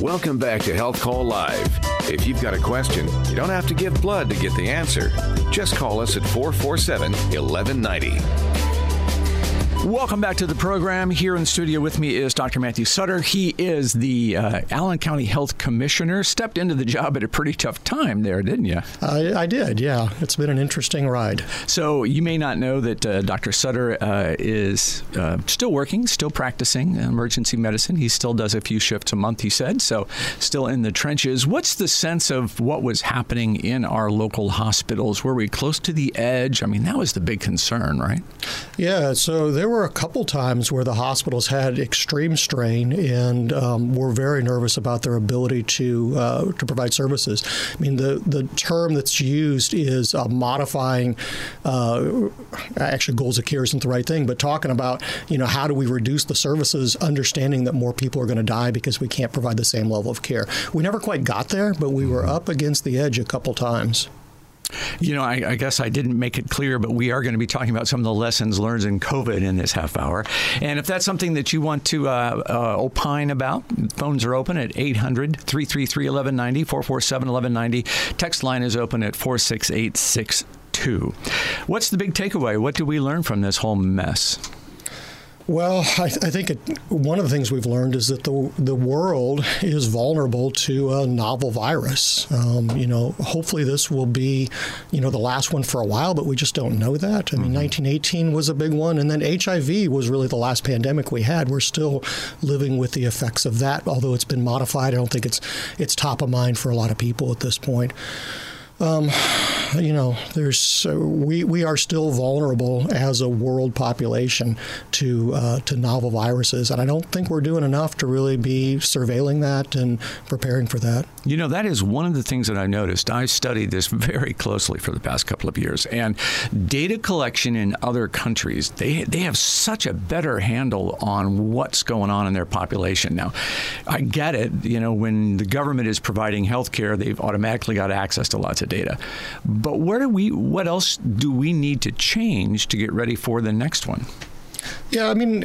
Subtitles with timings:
[0.00, 1.78] Welcome back to Health Call Live.
[2.10, 5.12] If you've got a question, you don't have to give blood to get the answer.
[5.50, 8.69] Just call us at 447 1190.
[9.84, 11.08] Welcome back to the program.
[11.08, 12.60] Here in the studio with me is Dr.
[12.60, 13.22] Matthew Sutter.
[13.22, 16.22] He is the uh, Allen County Health Commissioner.
[16.22, 18.82] Stepped into the job at a pretty tough time there, didn't you?
[19.00, 20.10] I, I did, yeah.
[20.20, 21.42] It's been an interesting ride.
[21.66, 23.52] So, you may not know that uh, Dr.
[23.52, 27.96] Sutter uh, is uh, still working, still practicing emergency medicine.
[27.96, 30.06] He still does a few shifts a month, he said, so
[30.38, 31.46] still in the trenches.
[31.46, 35.24] What's the sense of what was happening in our local hospitals?
[35.24, 36.62] Were we close to the edge?
[36.62, 38.22] I mean, that was the big concern, right?
[38.76, 43.94] Yeah, so there were a couple times where the hospitals had extreme strain and um,
[43.94, 47.42] were very nervous about their ability to uh, to provide services.
[47.76, 51.16] I mean, the the term that's used is uh, modifying.
[51.64, 52.28] Uh,
[52.76, 55.74] actually, goals of care isn't the right thing, but talking about you know how do
[55.74, 59.32] we reduce the services, understanding that more people are going to die because we can't
[59.32, 60.46] provide the same level of care.
[60.72, 64.08] We never quite got there, but we were up against the edge a couple times.
[65.00, 67.38] You know, I, I, guess I didn't make it clear, but we are going to
[67.38, 70.24] be talking about some of the lessons learned in COVID in this half hour.
[70.60, 74.56] And if that's something that you want to uh, uh, opine about, phones are open
[74.56, 77.82] at 800 333 1190, 447 1190.
[78.16, 81.14] Text line is open at 46862.
[81.66, 82.58] What's the big takeaway?
[82.58, 84.49] What do we learn from this whole mess?
[85.46, 88.52] Well, I, th- I think it, one of the things we've learned is that the
[88.58, 92.30] the world is vulnerable to a novel virus.
[92.30, 94.48] Um, you know, hopefully this will be,
[94.90, 97.32] you know, the last one for a while, but we just don't know that.
[97.32, 97.62] I mean, mm-hmm.
[97.62, 101.48] 1918 was a big one, and then HIV was really the last pandemic we had.
[101.48, 102.04] We're still
[102.42, 104.94] living with the effects of that, although it's been modified.
[104.94, 105.40] I don't think it's
[105.78, 107.92] it's top of mind for a lot of people at this point.
[108.80, 109.10] Um,
[109.78, 114.56] you know, there's uh, we we are still vulnerable as a world population
[114.92, 118.76] to uh, to novel viruses, and I don't think we're doing enough to really be
[118.76, 121.06] surveilling that and preparing for that.
[121.24, 123.10] You know, that is one of the things that I noticed.
[123.10, 126.16] I studied this very closely for the past couple of years, and
[126.66, 132.10] data collection in other countries they they have such a better handle on what's going
[132.10, 133.14] on in their population.
[133.14, 133.32] Now,
[133.86, 134.52] I get it.
[134.64, 138.62] You know, when the government is providing health care, they've automatically got access to lots
[138.62, 138.96] of data.
[139.44, 140.30] But where do we?
[140.30, 144.06] What else do we need to change to get ready for the next one?
[144.90, 145.44] Yeah, I mean,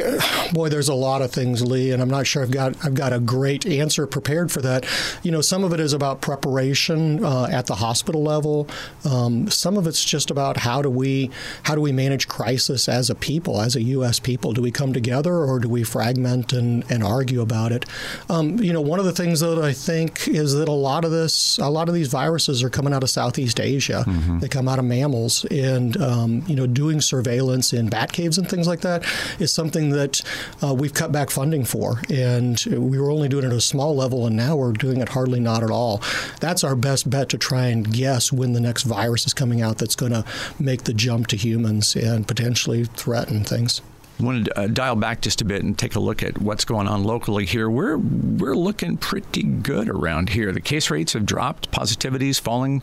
[0.53, 3.13] boy, there's a lot of things, Lee, and I'm not sure I've got I've got
[3.13, 4.85] a great answer prepared for that.
[5.21, 8.67] You know, some of it is about preparation uh, at the hospital level.
[9.03, 11.29] Um, some of it's just about how do we
[11.63, 14.19] how do we manage crisis as a people, as a U.S.
[14.19, 14.53] people?
[14.53, 17.85] Do we come together or do we fragment and, and argue about it?
[18.29, 21.11] Um, you know, one of the things that I think is that a lot of
[21.11, 24.03] this, a lot of these viruses are coming out of Southeast Asia.
[24.07, 24.39] Mm-hmm.
[24.39, 28.49] They come out of mammals, and um, you know, doing surveillance in bat caves and
[28.49, 29.03] things like that
[29.39, 30.21] is something that
[30.63, 32.01] uh, we've cut back funding for.
[32.09, 35.09] And we were only doing it at a small level, and now we're doing it
[35.09, 36.01] hardly not at all.
[36.39, 39.77] That's our best bet to try and guess when the next virus is coming out
[39.77, 40.25] that's going to
[40.59, 43.81] make the jump to humans and potentially threaten things.
[44.19, 46.87] Want to uh, dial back just a bit and take a look at what's going
[46.87, 47.69] on locally here.
[47.69, 50.53] We're we're looking pretty good around here.
[50.53, 52.81] The case rates have dropped, positivities falling.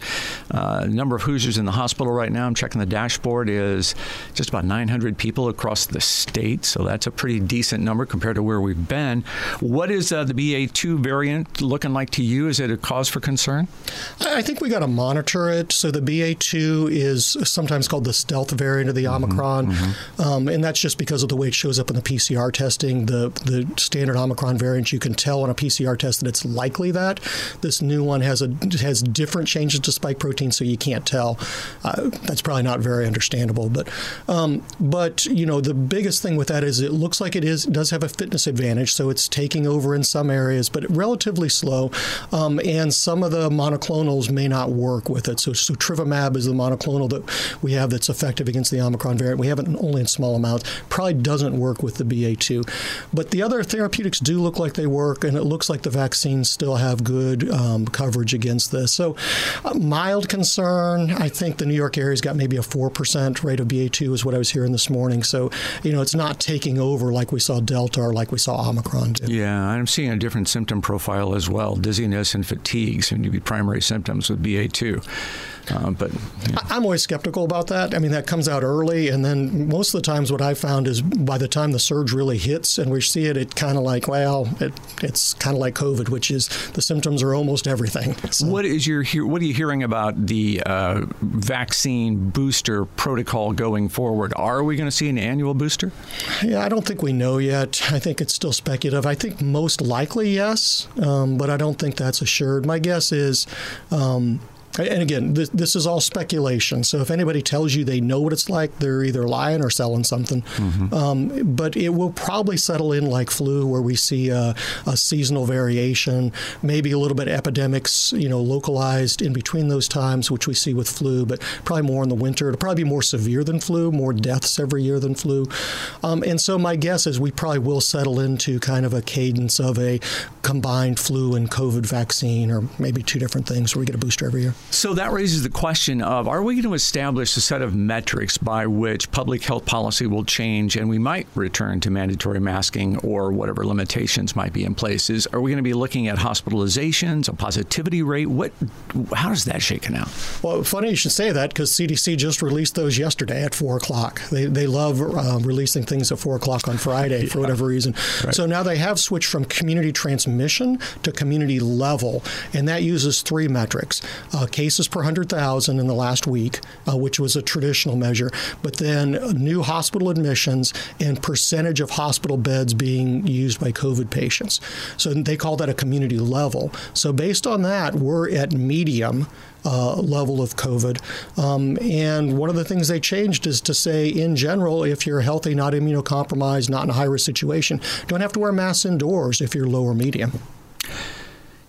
[0.50, 2.46] Uh, number of Hoosiers in the hospital right now.
[2.46, 3.94] I'm checking the dashboard is
[4.34, 8.42] just about 900 people across the state, so that's a pretty decent number compared to
[8.42, 9.24] where we've been.
[9.60, 12.48] What is uh, the BA2 variant looking like to you?
[12.48, 13.68] Is it a cause for concern?
[14.20, 15.72] I think we got to monitor it.
[15.72, 20.22] So the BA2 is sometimes called the stealth variant of the mm-hmm, Omicron, mm-hmm.
[20.22, 23.06] Um, and that's just because of the way it shows up in the PCR testing.
[23.06, 26.90] The the standard Omicron variant, you can tell on a PCR test that it's likely
[26.90, 27.20] that
[27.60, 28.48] this new one has a
[28.80, 31.38] has different changes to spike protein, so you can't tell.
[31.84, 33.88] Uh, that's probably not very understandable, but
[34.28, 37.64] um, but you know the biggest thing with that is it looks like it is
[37.64, 41.90] does have a fitness advantage, so it's taking over in some areas, but relatively slow,
[42.32, 45.40] um, and some of the monoclonals may not work with it.
[45.40, 49.40] So sotrovimab is the monoclonal that we have that's effective against the Omicron variant.
[49.40, 50.64] We have it only in small amounts.
[50.88, 52.68] Probably probably doesn't work with the BA2.
[53.12, 56.50] But the other therapeutics do look like they work, and it looks like the vaccines
[56.50, 58.92] still have good um, coverage against this.
[58.92, 59.16] So,
[59.64, 61.10] uh, mild concern.
[61.12, 64.34] I think the New York area's got maybe a 4% rate of BA2, is what
[64.34, 65.22] I was hearing this morning.
[65.22, 65.50] So,
[65.82, 69.14] you know, it's not taking over like we saw Delta or like we saw Omicron.
[69.14, 69.32] Do.
[69.32, 71.76] Yeah, I'm seeing a different symptom profile as well.
[71.76, 75.04] Dizziness and fatigue seem to be primary symptoms with BA2.
[75.70, 76.58] Uh, but yeah.
[76.70, 77.94] I'm always skeptical about that.
[77.94, 80.88] I mean, that comes out early, and then most of the times, what I found
[80.88, 83.84] is by the time the surge really hits and we see it, it kind of
[83.84, 84.72] like, well, it,
[85.02, 88.16] it's kind of like COVID, which is the symptoms are almost everything.
[88.32, 88.46] So.
[88.46, 94.32] What is your what are you hearing about the uh, vaccine booster protocol going forward?
[94.36, 95.92] Are we going to see an annual booster?
[96.42, 97.92] Yeah, I don't think we know yet.
[97.92, 99.04] I think it's still speculative.
[99.04, 102.64] I think most likely yes, um, but I don't think that's assured.
[102.64, 103.46] My guess is
[103.90, 104.40] um,
[104.78, 106.82] and again, this, this, is all speculation.
[106.84, 110.04] So if anybody tells you they know what it's like, they're either lying or selling
[110.04, 110.42] something.
[110.42, 110.94] Mm-hmm.
[110.94, 114.54] Um, but it will probably settle in like flu, where we see a,
[114.86, 116.32] a, seasonal variation,
[116.62, 120.54] maybe a little bit of epidemics, you know, localized in between those times, which we
[120.54, 122.48] see with flu, but probably more in the winter.
[122.48, 125.46] It'll probably be more severe than flu, more deaths every year than flu.
[126.02, 129.60] Um, and so my guess is we probably will settle into kind of a cadence
[129.60, 130.00] of a
[130.42, 134.26] combined flu and COVID vaccine, or maybe two different things where we get a booster
[134.26, 134.54] every year.
[134.70, 138.38] So that raises the question of are we going to establish a set of metrics
[138.38, 143.32] by which public health policy will change and we might return to mandatory masking or
[143.32, 145.10] whatever limitations might be in place?
[145.10, 148.26] Is, are we going to be looking at hospitalizations, a positivity rate?
[148.26, 148.52] What,
[149.12, 150.08] how does that shaken out?
[150.42, 154.22] Well, funny you should say that because CDC just released those yesterday at 4 o'clock.
[154.30, 157.28] They, they love uh, releasing things at 4 o'clock on Friday yeah.
[157.28, 157.94] for whatever reason.
[158.24, 158.34] Right.
[158.34, 162.22] So now they have switched from community transmission to community level,
[162.52, 164.00] and that uses three metrics.
[164.32, 168.30] Uh, cases per 100,000 in the last week, uh, which was a traditional measure,
[168.62, 174.60] but then new hospital admissions and percentage of hospital beds being used by COVID patients.
[174.96, 176.72] So they call that a community level.
[176.94, 179.26] So based on that, we're at medium.
[179.64, 180.98] Uh, level of COVID.
[181.38, 185.20] Um, and one of the things they changed is to say, in general, if you're
[185.20, 189.40] healthy, not immunocompromised, not in a high risk situation, don't have to wear masks indoors
[189.40, 190.32] if you're low or medium.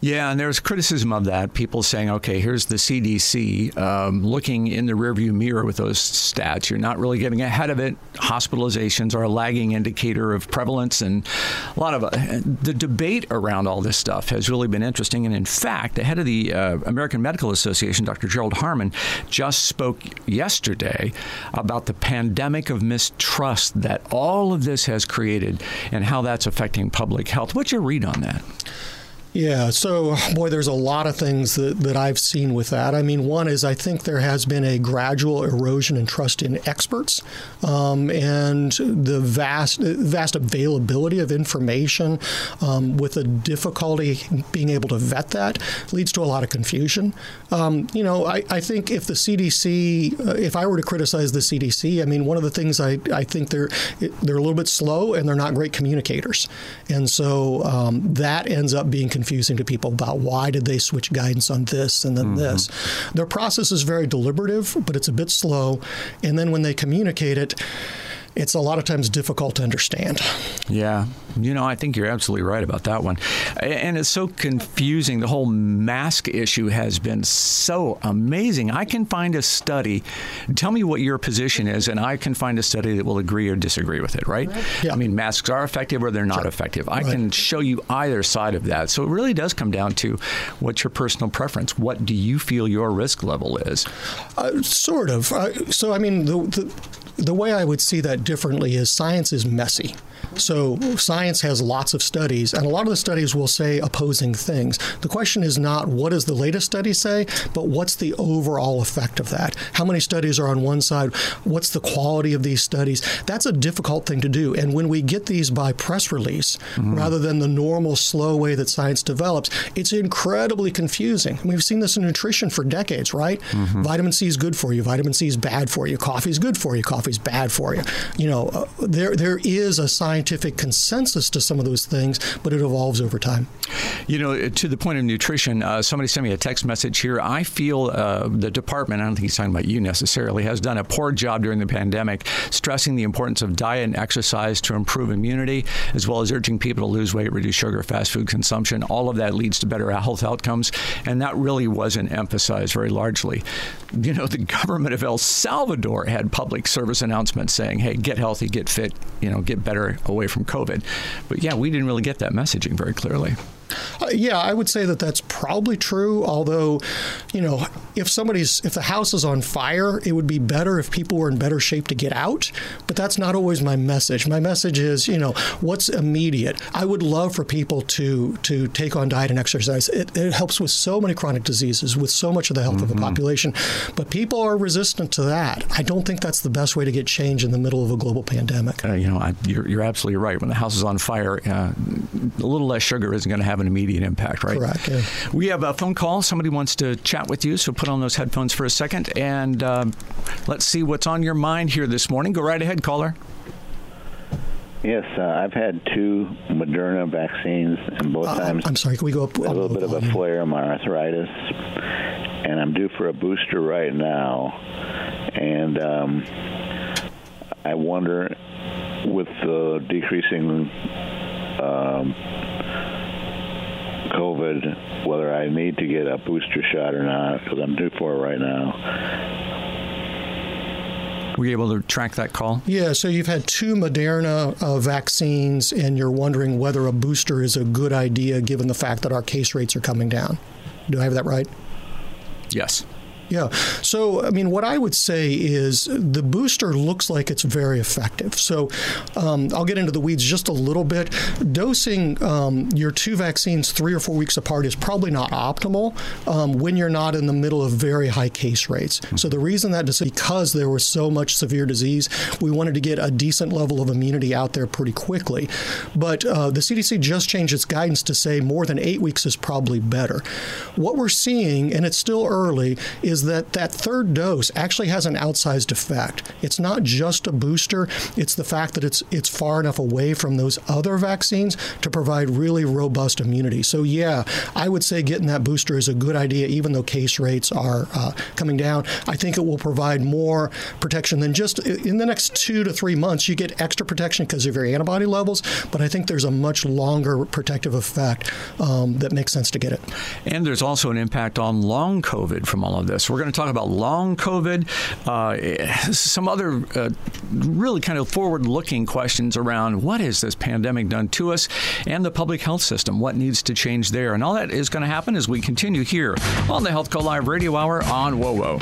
[0.04, 1.54] Yeah, and there's criticism of that.
[1.54, 6.70] People saying, okay, here's the CDC um, looking in the rearview mirror with those stats.
[6.70, 7.96] You're not really getting ahead of it.
[8.16, 11.26] Hospitalizations are a lagging indicator of prevalence, and
[11.78, 12.10] a lot of uh,
[12.44, 15.26] the debate around all this stuff has really been interesting.
[15.26, 18.28] And in fact, the head of the uh, American Medical Association, Dr.
[18.28, 18.92] Gerald Harmon,
[19.30, 21.14] just spoke yesterday
[21.54, 25.64] about the pandemic of mistrust that all of this has created
[25.94, 27.56] and how that's affecting public health.
[27.56, 28.44] What's your read on that?
[29.34, 32.94] Yeah, so boy, there's a lot of things that, that I've seen with that.
[32.94, 36.60] I mean, one is I think there has been a gradual erosion in trust in
[36.70, 37.24] experts,
[37.64, 42.20] um, and the vast vast availability of information
[42.62, 44.20] um, with the difficulty
[44.52, 45.58] being able to vet that
[45.92, 47.16] leads to a lot of confusion.
[47.50, 51.32] Um, you know, I, I think if the CDC, uh, if I were to criticize
[51.32, 53.70] the CDC, I mean, one of the things I, I think they're
[54.00, 56.48] they're a little bit slow and they're not great communicators,
[56.88, 59.23] and so um, that ends up being confusing
[59.58, 62.36] to people about why did they switch guidance on this and then mm-hmm.
[62.36, 62.70] this.
[63.14, 65.80] Their process is very deliberative, but it's a bit slow.
[66.22, 67.56] And then when they communicate it,
[68.36, 70.20] it's a lot of times difficult to understand.
[70.68, 71.06] Yeah.
[71.40, 73.18] You know, I think you're absolutely right about that one.
[73.58, 75.20] And it's so confusing.
[75.20, 78.72] The whole mask issue has been so amazing.
[78.72, 80.04] I can find a study,
[80.56, 83.50] tell me what your position is, and I can find a study that will agree
[83.50, 84.50] or disagree with it, right?
[84.84, 84.94] Yeah.
[84.94, 86.48] I mean, masks are effective or they're not sure.
[86.48, 86.88] effective.
[86.90, 87.12] I right.
[87.12, 88.90] can show you either side of that.
[88.90, 90.18] So it really does come down to
[90.60, 91.78] what's your personal preference?
[91.78, 93.86] What do you feel your risk level is?
[94.38, 95.32] Uh, sort of.
[95.32, 96.74] Uh, so, I mean, the, the
[97.18, 99.96] the way I would see that differently is science is messy.
[100.36, 104.34] So science has lots of studies, and a lot of the studies will say opposing
[104.34, 104.80] things.
[105.02, 109.20] The question is not what does the latest study say, but what's the overall effect
[109.20, 109.56] of that?
[109.74, 111.14] How many studies are on one side?
[111.44, 113.02] What's the quality of these studies?
[113.26, 114.56] That's a difficult thing to do.
[114.56, 116.96] And when we get these by press release, mm-hmm.
[116.96, 121.38] rather than the normal slow way that science develops, it's incredibly confusing.
[121.44, 123.40] we've seen this in nutrition for decades, right?
[123.52, 123.84] Mm-hmm.
[123.84, 124.84] Vitamin C is good for you.
[124.84, 125.98] Vitamin C is bad for you.
[125.98, 126.84] Coffee is good for you.
[126.84, 127.84] Coffee is bad for you.
[128.18, 132.54] You know, uh, there there is a scientific consensus to some of those things, but
[132.54, 133.48] it evolves over time.
[134.08, 137.20] You know, to the point of nutrition, uh, somebody sent me a text message here.
[137.20, 140.78] I feel uh, the department, I don't think he's talking about you necessarily, has done
[140.78, 145.10] a poor job during the pandemic stressing the importance of diet and exercise to improve
[145.12, 148.84] immunity, as well as urging people to lose weight, reduce sugar, fast food consumption.
[148.84, 150.72] All of that leads to better health outcomes,
[151.06, 153.44] and that really wasn't emphasized very largely.
[154.00, 158.48] You know, the government of El Salvador had public service announcements saying, hey, get healthy,
[158.48, 160.84] get fit, you know, get better away from COVID.
[161.28, 163.34] But yeah, we didn't really get that messaging very clearly.
[164.02, 166.24] Uh, yeah, I would say that that's probably true.
[166.24, 166.82] Although,
[167.34, 170.92] you know, if somebody's if the house is on fire, it would be better if
[170.92, 172.52] people were in better shape to get out.
[172.88, 174.28] But that's not always my message.
[174.28, 176.62] My message is, you know, what's immediate.
[176.74, 179.90] I would love for people to to take on diet and exercise.
[179.90, 182.84] It, it helps with so many chronic diseases, with so much of the health mm-hmm.
[182.84, 183.04] of the mm-hmm.
[183.04, 183.54] population.
[183.96, 185.66] But people are resistant to that.
[185.72, 187.98] I don't think that's the best way to get change in the middle of a
[187.98, 188.84] global pandemic.
[188.84, 190.40] Uh, you know, I, you're, you're absolutely right.
[190.40, 191.74] When the house is on fire, uh,
[192.40, 194.58] a little less sugar isn't going to have an immediate impact, right?
[194.58, 194.88] Correct.
[194.88, 195.02] Yeah.
[195.34, 196.22] We have a phone call.
[196.22, 199.64] Somebody wants to chat with you, so put on those headphones for a second and
[199.64, 199.94] um,
[200.48, 202.34] let's see what's on your mind here this morning.
[202.34, 203.16] Go right ahead, caller.
[204.84, 208.66] Yes, uh, I've had two Moderna vaccines, and both uh, times.
[208.66, 209.38] I'm sorry, can we go up?
[209.38, 213.62] A little bit of a flare of my arthritis, and I'm due for a booster
[213.62, 214.52] right now.
[215.34, 216.26] And um,
[217.64, 218.36] I wonder,
[219.06, 220.70] with the decreasing
[221.62, 222.14] um,
[224.24, 228.14] COVID, whether I need to get a booster shot or not, because I'm due for
[228.14, 228.74] it right now.
[231.38, 232.62] Were you able to track that call?
[232.66, 237.58] Yeah, so you've had two Moderna uh, vaccines, and you're wondering whether a booster is
[237.58, 240.38] a good idea given the fact that our case rates are coming down.
[240.90, 241.48] Do I have that right?
[242.52, 242.86] Yes.
[243.34, 243.50] Yeah.
[243.82, 248.36] So, I mean, what I would say is the booster looks like it's very effective.
[248.36, 248.70] So,
[249.16, 251.10] um, I'll get into the weeds just a little bit.
[251.52, 255.98] Dosing um, your two vaccines three or four weeks apart is probably not optimal
[256.28, 259.02] um, when you're not in the middle of very high case rates.
[259.16, 262.10] So, the reason that is because there was so much severe disease,
[262.40, 265.50] we wanted to get a decent level of immunity out there pretty quickly.
[265.96, 269.36] But uh, the CDC just changed its guidance to say more than eight weeks is
[269.36, 270.22] probably better.
[270.76, 275.16] What we're seeing, and it's still early, is that that third dose actually has an
[275.16, 276.32] outsized effect.
[276.42, 280.38] It's not just a booster, it's the fact that it's it's far enough away from
[280.38, 283.64] those other vaccines to provide really robust immunity.
[283.64, 284.24] So yeah,
[284.56, 287.88] I would say getting that booster is a good idea even though case rates are
[287.94, 288.86] uh, coming down.
[289.08, 292.96] I think it will provide more protection than just in the next 2 to 3
[292.96, 296.32] months you get extra protection because of your antibody levels, but I think there's a
[296.32, 299.82] much longer protective effect um, that makes sense to get it.
[300.26, 303.03] And there's also an impact on long COVID from all of this.
[303.10, 304.68] We're going to talk about long COVID,
[305.08, 306.90] uh, some other uh,
[307.32, 311.48] really kind of forward looking questions around what has this pandemic done to us
[311.88, 314.14] and the public health system, what needs to change there.
[314.14, 316.16] And all that is going to happen as we continue here
[316.50, 318.60] on the Health Call Live Radio Hour on WOWO.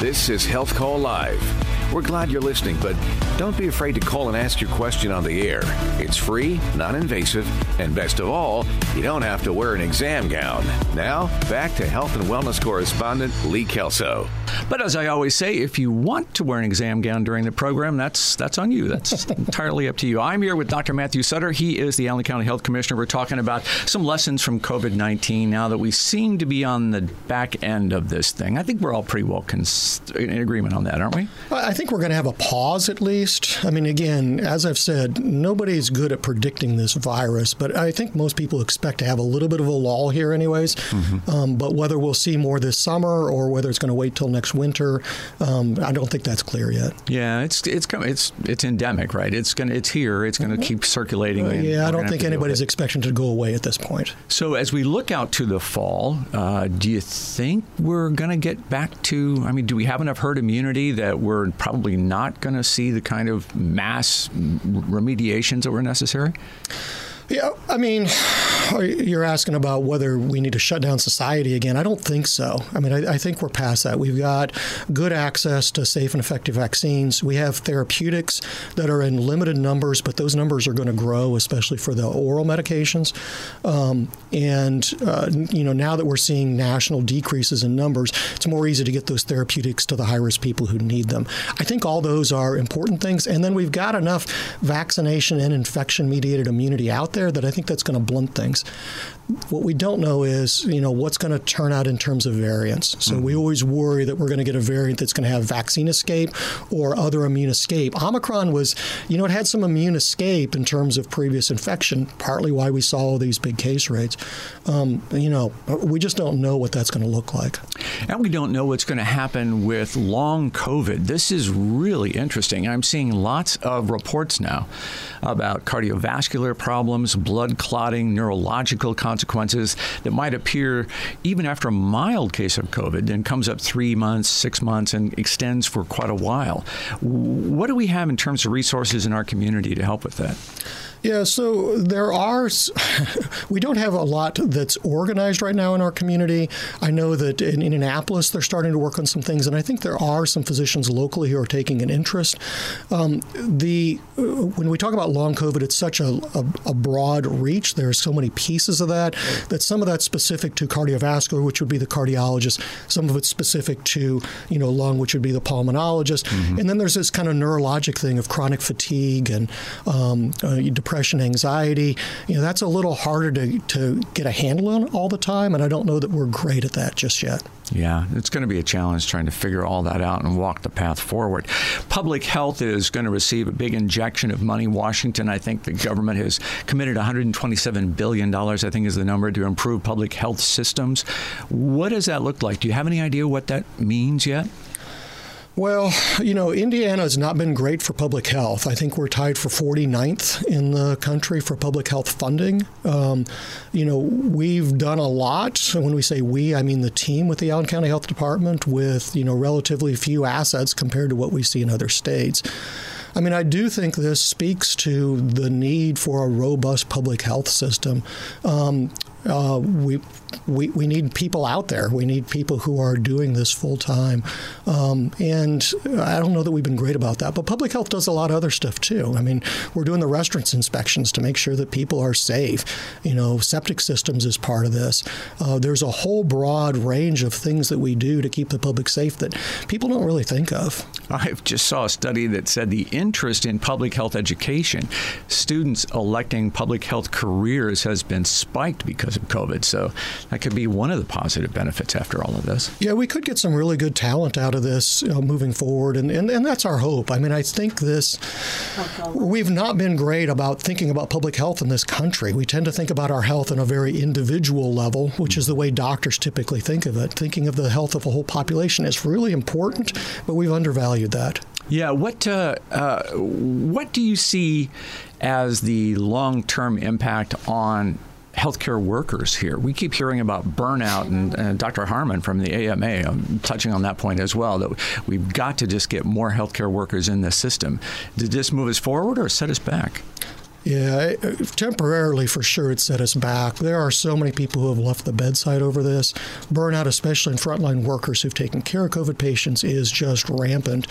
[0.00, 1.65] This is Health Call Live.
[1.92, 2.96] We're glad you're listening, but
[3.38, 5.60] don't be afraid to call and ask your question on the air.
[5.98, 7.48] It's free, non invasive,
[7.80, 10.64] and best of all, you don't have to wear an exam gown.
[10.94, 14.28] Now, back to health and wellness correspondent Lee Kelso.
[14.68, 17.52] But as I always say, if you want to wear an exam gown during the
[17.52, 18.88] program, that's that's on you.
[18.88, 20.20] That's entirely up to you.
[20.20, 20.92] I'm here with Dr.
[20.92, 21.52] Matthew Sutter.
[21.52, 22.96] He is the Allen County Health Commissioner.
[22.98, 26.90] We're talking about some lessons from COVID 19 now that we seem to be on
[26.90, 28.58] the back end of this thing.
[28.58, 31.28] I think we're all pretty well cons- in agreement on that, aren't we?
[31.50, 33.64] I think we're going to have a pause at least.
[33.64, 38.14] I mean, again, as I've said, nobody's good at predicting this virus, but I think
[38.14, 40.74] most people expect to have a little bit of a lull here, anyways.
[40.74, 41.30] Mm-hmm.
[41.30, 44.28] Um, but whether we'll see more this summer or whether it's going to wait till
[44.28, 45.02] next winter.
[45.40, 46.92] Um, I don't think that's clear yet.
[47.08, 49.32] Yeah, it's it's it's it's endemic, right?
[49.32, 50.24] It's going it's here.
[50.24, 51.46] It's going to keep circulating.
[51.46, 54.14] Uh, yeah, I don't think anybody's expecting to go away at this point.
[54.28, 58.36] So as we look out to the fall, uh, do you think we're going to
[58.36, 59.44] get back to?
[59.46, 62.92] I mean, do we have enough herd immunity that we're probably not going to see
[62.92, 66.32] the kind of mass remediations that were necessary?
[67.28, 68.06] Yeah, I mean,
[68.80, 71.76] you're asking about whether we need to shut down society again.
[71.76, 72.58] I don't think so.
[72.74, 73.98] I mean, I, I, think we're past that.
[73.98, 74.52] We've got
[74.92, 77.22] good access to safe and effective vaccines.
[77.22, 78.40] We have therapeutics
[78.76, 82.06] that are in limited numbers, but those numbers are going to grow, especially for the
[82.06, 83.12] oral medications.
[83.64, 88.66] Um, and uh, you know, now that we're seeing national decreases in numbers, it's more
[88.66, 91.26] easy to get those therapeutics to the high-risk people who need them.
[91.58, 93.26] I think all those are important things.
[93.26, 94.26] And then we've got enough
[94.60, 98.55] vaccination and infection-mediated immunity out there that I think that's going to blunt things.
[99.50, 102.34] What we don't know is, you know, what's going to turn out in terms of
[102.34, 103.04] variants.
[103.04, 103.24] So mm-hmm.
[103.24, 105.88] we always worry that we're going to get a variant that's going to have vaccine
[105.88, 106.30] escape
[106.70, 108.00] or other immune escape.
[108.00, 108.76] Omicron was,
[109.08, 112.80] you know, it had some immune escape in terms of previous infection, partly why we
[112.80, 114.16] saw all these big case rates.
[114.66, 117.58] Um, you know, we just don't know what that's going to look like.
[118.08, 121.08] And we don't know what's going to happen with long COVID.
[121.08, 122.68] This is really interesting.
[122.68, 124.68] I'm seeing lots of reports now
[125.22, 128.45] about cardiovascular problems, blood clotting, neurological
[128.94, 130.86] consequences that might appear
[131.24, 135.16] even after a mild case of COVID and comes up three months, six months, and
[135.18, 136.64] extends for quite a while.
[137.00, 140.36] What do we have in terms of resources in our community to help with that?
[141.06, 142.50] Yeah, so there are,
[143.50, 146.50] we don't have a lot that's organized right now in our community.
[146.82, 149.82] I know that in Indianapolis they're starting to work on some things, and I think
[149.82, 152.38] there are some physicians locally who are taking an interest.
[152.90, 157.74] Um, the when we talk about long COVID, it's such a, a, a broad reach.
[157.74, 159.14] There's so many pieces of that
[159.48, 162.60] that some of that's specific to cardiovascular, which would be the cardiologist.
[162.90, 166.58] Some of it's specific to you know lung, which would be the pulmonologist, mm-hmm.
[166.58, 169.50] and then there's this kind of neurologic thing of chronic fatigue and
[169.86, 171.96] um, uh, depression, anxiety.
[172.26, 175.54] You know, that's a little harder to, to get a handle on all the time,
[175.54, 177.42] and I don't know that we're great at that just yet.
[177.72, 180.62] Yeah, it's going to be a challenge trying to figure all that out and walk
[180.62, 181.48] the path forward.
[181.88, 184.68] Public health is going to receive a big injection of money.
[184.68, 189.44] Washington, I think the government has committed $127 billion, I think is the number, to
[189.44, 191.02] improve public health systems.
[191.48, 192.60] What does that look like?
[192.60, 194.48] Do you have any idea what that means yet?
[195.56, 198.66] Well, you know, Indiana has not been great for public health.
[198.66, 202.66] I think we're tied for 49th in the country for public health funding.
[202.84, 203.24] Um,
[203.72, 205.58] you know, we've done a lot.
[205.74, 209.16] When we say we, I mean the team with the Allen County Health Department with,
[209.16, 212.42] you know, relatively few assets compared to what we see in other states.
[213.14, 217.48] I mean, I do think this speaks to the need for a robust public health
[217.48, 218.02] system.
[218.44, 218.92] Um,
[219.24, 220.02] uh, we,
[220.46, 221.88] we, we need people out there.
[221.88, 224.22] We need people who are doing this full time.
[224.66, 225.66] Um, and
[225.98, 227.34] I don't know that we've been great about that.
[227.34, 229.14] But public health does a lot of other stuff too.
[229.16, 229.42] I mean,
[229.74, 232.64] we're doing the restaurants inspections to make sure that people are safe.
[233.02, 235.04] You know, septic systems is part of this.
[235.40, 238.88] Uh, there's a whole broad range of things that we do to keep the public
[238.88, 239.34] safe that
[239.68, 240.84] people don't really think of.
[241.10, 244.88] I just saw a study that said the interest in public health education,
[245.28, 249.64] students electing public health careers has been spiked because of COVID.
[249.64, 249.92] So
[250.30, 252.74] that could be one of the positive benefits after all of this.
[252.80, 255.96] Yeah, we could get some really good talent out of this you know, moving forward,
[255.96, 257.10] and, and, and that's our hope.
[257.10, 258.18] I mean, I think this,
[259.14, 262.32] we've not been great about thinking about public health in this country.
[262.32, 265.54] We tend to think about our health on a very individual level, which is the
[265.54, 267.12] way doctors typically think of it.
[267.12, 269.92] Thinking of the health of a whole population is really important,
[270.26, 271.44] but we've undervalued that.
[271.68, 274.70] Yeah, what uh, uh, what do you see
[275.20, 277.98] as the long term impact on
[278.36, 279.58] healthcare workers here.
[279.58, 281.86] We keep hearing about burnout, and, and Dr.
[281.86, 284.58] Harmon from the AMA I'm um, touching on that point as well.
[284.58, 287.80] That we've got to just get more healthcare workers in this system.
[288.16, 290.02] Did this move us forward or set us back?
[290.66, 291.12] Yeah,
[291.54, 293.54] temporarily for sure it set us back.
[293.54, 296.12] There are so many people who have left the bedside over this.
[296.52, 300.88] Burnout, especially in frontline workers who've taken care of COVID patients, is just rampant.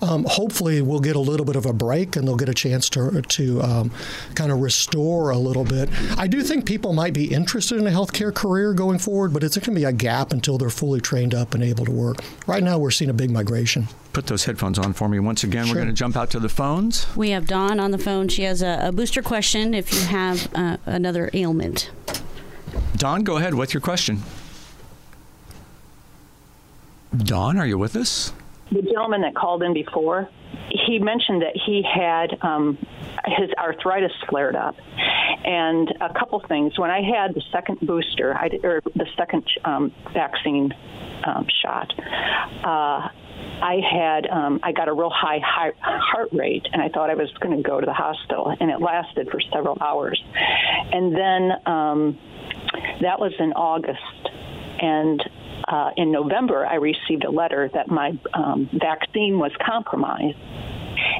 [0.00, 2.88] Um, hopefully, we'll get a little bit of a break and they'll get a chance
[2.90, 3.90] to, to um,
[4.36, 5.88] kind of restore a little bit.
[6.16, 9.56] I do think people might be interested in a healthcare career going forward, but it's
[9.56, 12.18] going to be a gap until they're fully trained up and able to work.
[12.46, 15.66] Right now, we're seeing a big migration put those headphones on for me once again.
[15.66, 15.74] Sure.
[15.74, 17.06] We're going to jump out to the phones.
[17.14, 18.28] We have Dawn on the phone.
[18.28, 21.90] She has a, a booster question if you have uh, another ailment.
[22.96, 23.52] Dawn, go ahead.
[23.52, 24.22] What's your question?
[27.14, 28.32] Dawn, are you with us?
[28.72, 30.30] The gentleman that called in before,
[30.70, 32.78] he mentioned that he had um,
[33.26, 34.76] his arthritis flared up,
[35.44, 36.78] and a couple things.
[36.78, 40.72] When I had the second booster, I, or the second um, vaccine
[41.24, 41.92] um, shot,
[42.64, 43.08] uh,
[43.62, 47.14] I had um, I got a real high, high heart rate, and I thought I
[47.14, 50.22] was going to go to the hospital, and it lasted for several hours,
[50.92, 52.18] and then um,
[53.00, 54.30] that was in August,
[54.80, 55.22] and
[55.66, 60.36] uh, in November I received a letter that my um, vaccine was compromised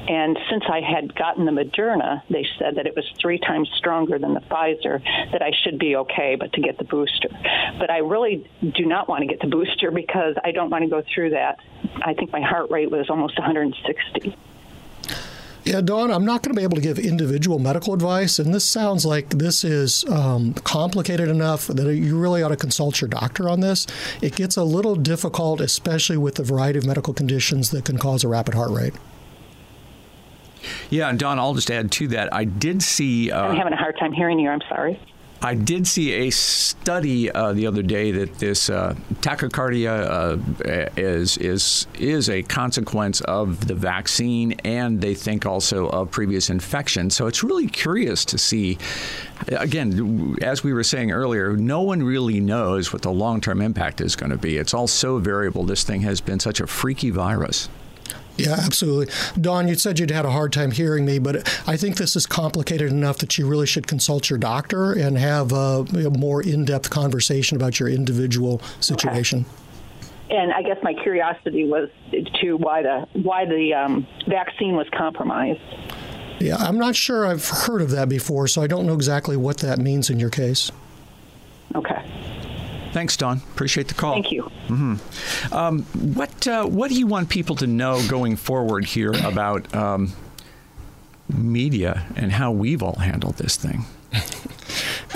[0.07, 4.17] and since I had gotten the Moderna, they said that it was three times stronger
[4.17, 7.29] than the Pfizer, that I should be okay, but to get the booster.
[7.77, 10.89] But I really do not want to get the booster because I don't want to
[10.89, 11.59] go through that.
[12.01, 14.35] I think my heart rate was almost 160.
[15.65, 18.63] Yeah, Dawn, I'm not going to be able to give individual medical advice, and this
[18.63, 23.49] sounds like this is um, complicated enough that you really ought to consult your doctor
[23.49, 23.85] on this.
[24.21, 28.23] It gets a little difficult, especially with the variety of medical conditions that can cause
[28.23, 28.93] a rapid heart rate.
[30.89, 32.33] Yeah, and Dawn, I'll just add to that.
[32.33, 33.31] I did see.
[33.31, 34.49] Uh, I'm having a hard time hearing you.
[34.49, 34.99] I'm sorry.
[35.41, 41.37] I did see a study uh, the other day that this uh, tachycardia uh, is
[41.37, 47.11] is is a consequence of the vaccine, and they think also of previous infection.
[47.11, 48.77] So it's really curious to see.
[49.49, 54.01] Again, as we were saying earlier, no one really knows what the long term impact
[54.01, 54.57] is going to be.
[54.57, 55.63] It's all so variable.
[55.63, 57.69] This thing has been such a freaky virus.
[58.37, 59.13] Yeah, absolutely.
[59.39, 62.25] Dawn, you said you'd had a hard time hearing me, but I think this is
[62.25, 66.65] complicated enough that you really should consult your doctor and have a, a more in
[66.65, 69.45] depth conversation about your individual situation.
[69.47, 70.37] Okay.
[70.37, 71.89] And I guess my curiosity was
[72.41, 75.61] to why the why the um, vaccine was compromised.
[76.39, 79.59] Yeah, I'm not sure I've heard of that before, so I don't know exactly what
[79.59, 80.69] that means in your case.
[81.75, 82.03] Okay.
[82.91, 83.41] Thanks, Dawn.
[83.53, 84.13] Appreciate the call.
[84.13, 84.43] Thank you.
[84.67, 85.53] Mm-hmm.
[85.53, 85.83] Um,
[86.15, 90.13] what uh, What do you want people to know going forward here about um,
[91.29, 93.85] media and how we've all handled this thing?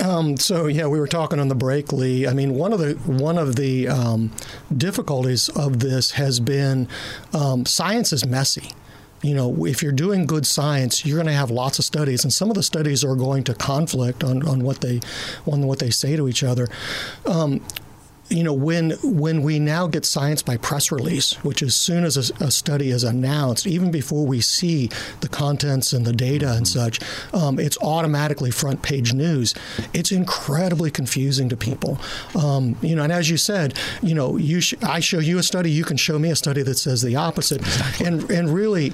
[0.00, 2.26] Um, so yeah, we were talking on the break, Lee.
[2.26, 4.32] I mean, one of the one of the um,
[4.76, 6.88] difficulties of this has been
[7.32, 8.70] um, science is messy
[9.22, 12.32] you know, if you're doing good science, you're going to have lots of studies, and
[12.32, 15.00] some of the studies are going to conflict on, on what they
[15.46, 16.68] on what they say to each other.
[17.24, 17.64] Um,
[18.32, 22.16] you know, when when we now get science by press release, which as soon as
[22.16, 24.90] a, a, study is announced, even before we see
[25.20, 26.78] the contents and the data and mm-hmm.
[26.78, 27.00] such,
[27.34, 29.54] um, it's automatically front page news.
[29.92, 31.98] It's incredibly confusing to people.
[32.34, 35.42] Um, you know, and as you said, you know, you sh- I show you a
[35.42, 38.06] study, you can show me a study that says the opposite, exactly.
[38.06, 38.92] and and really,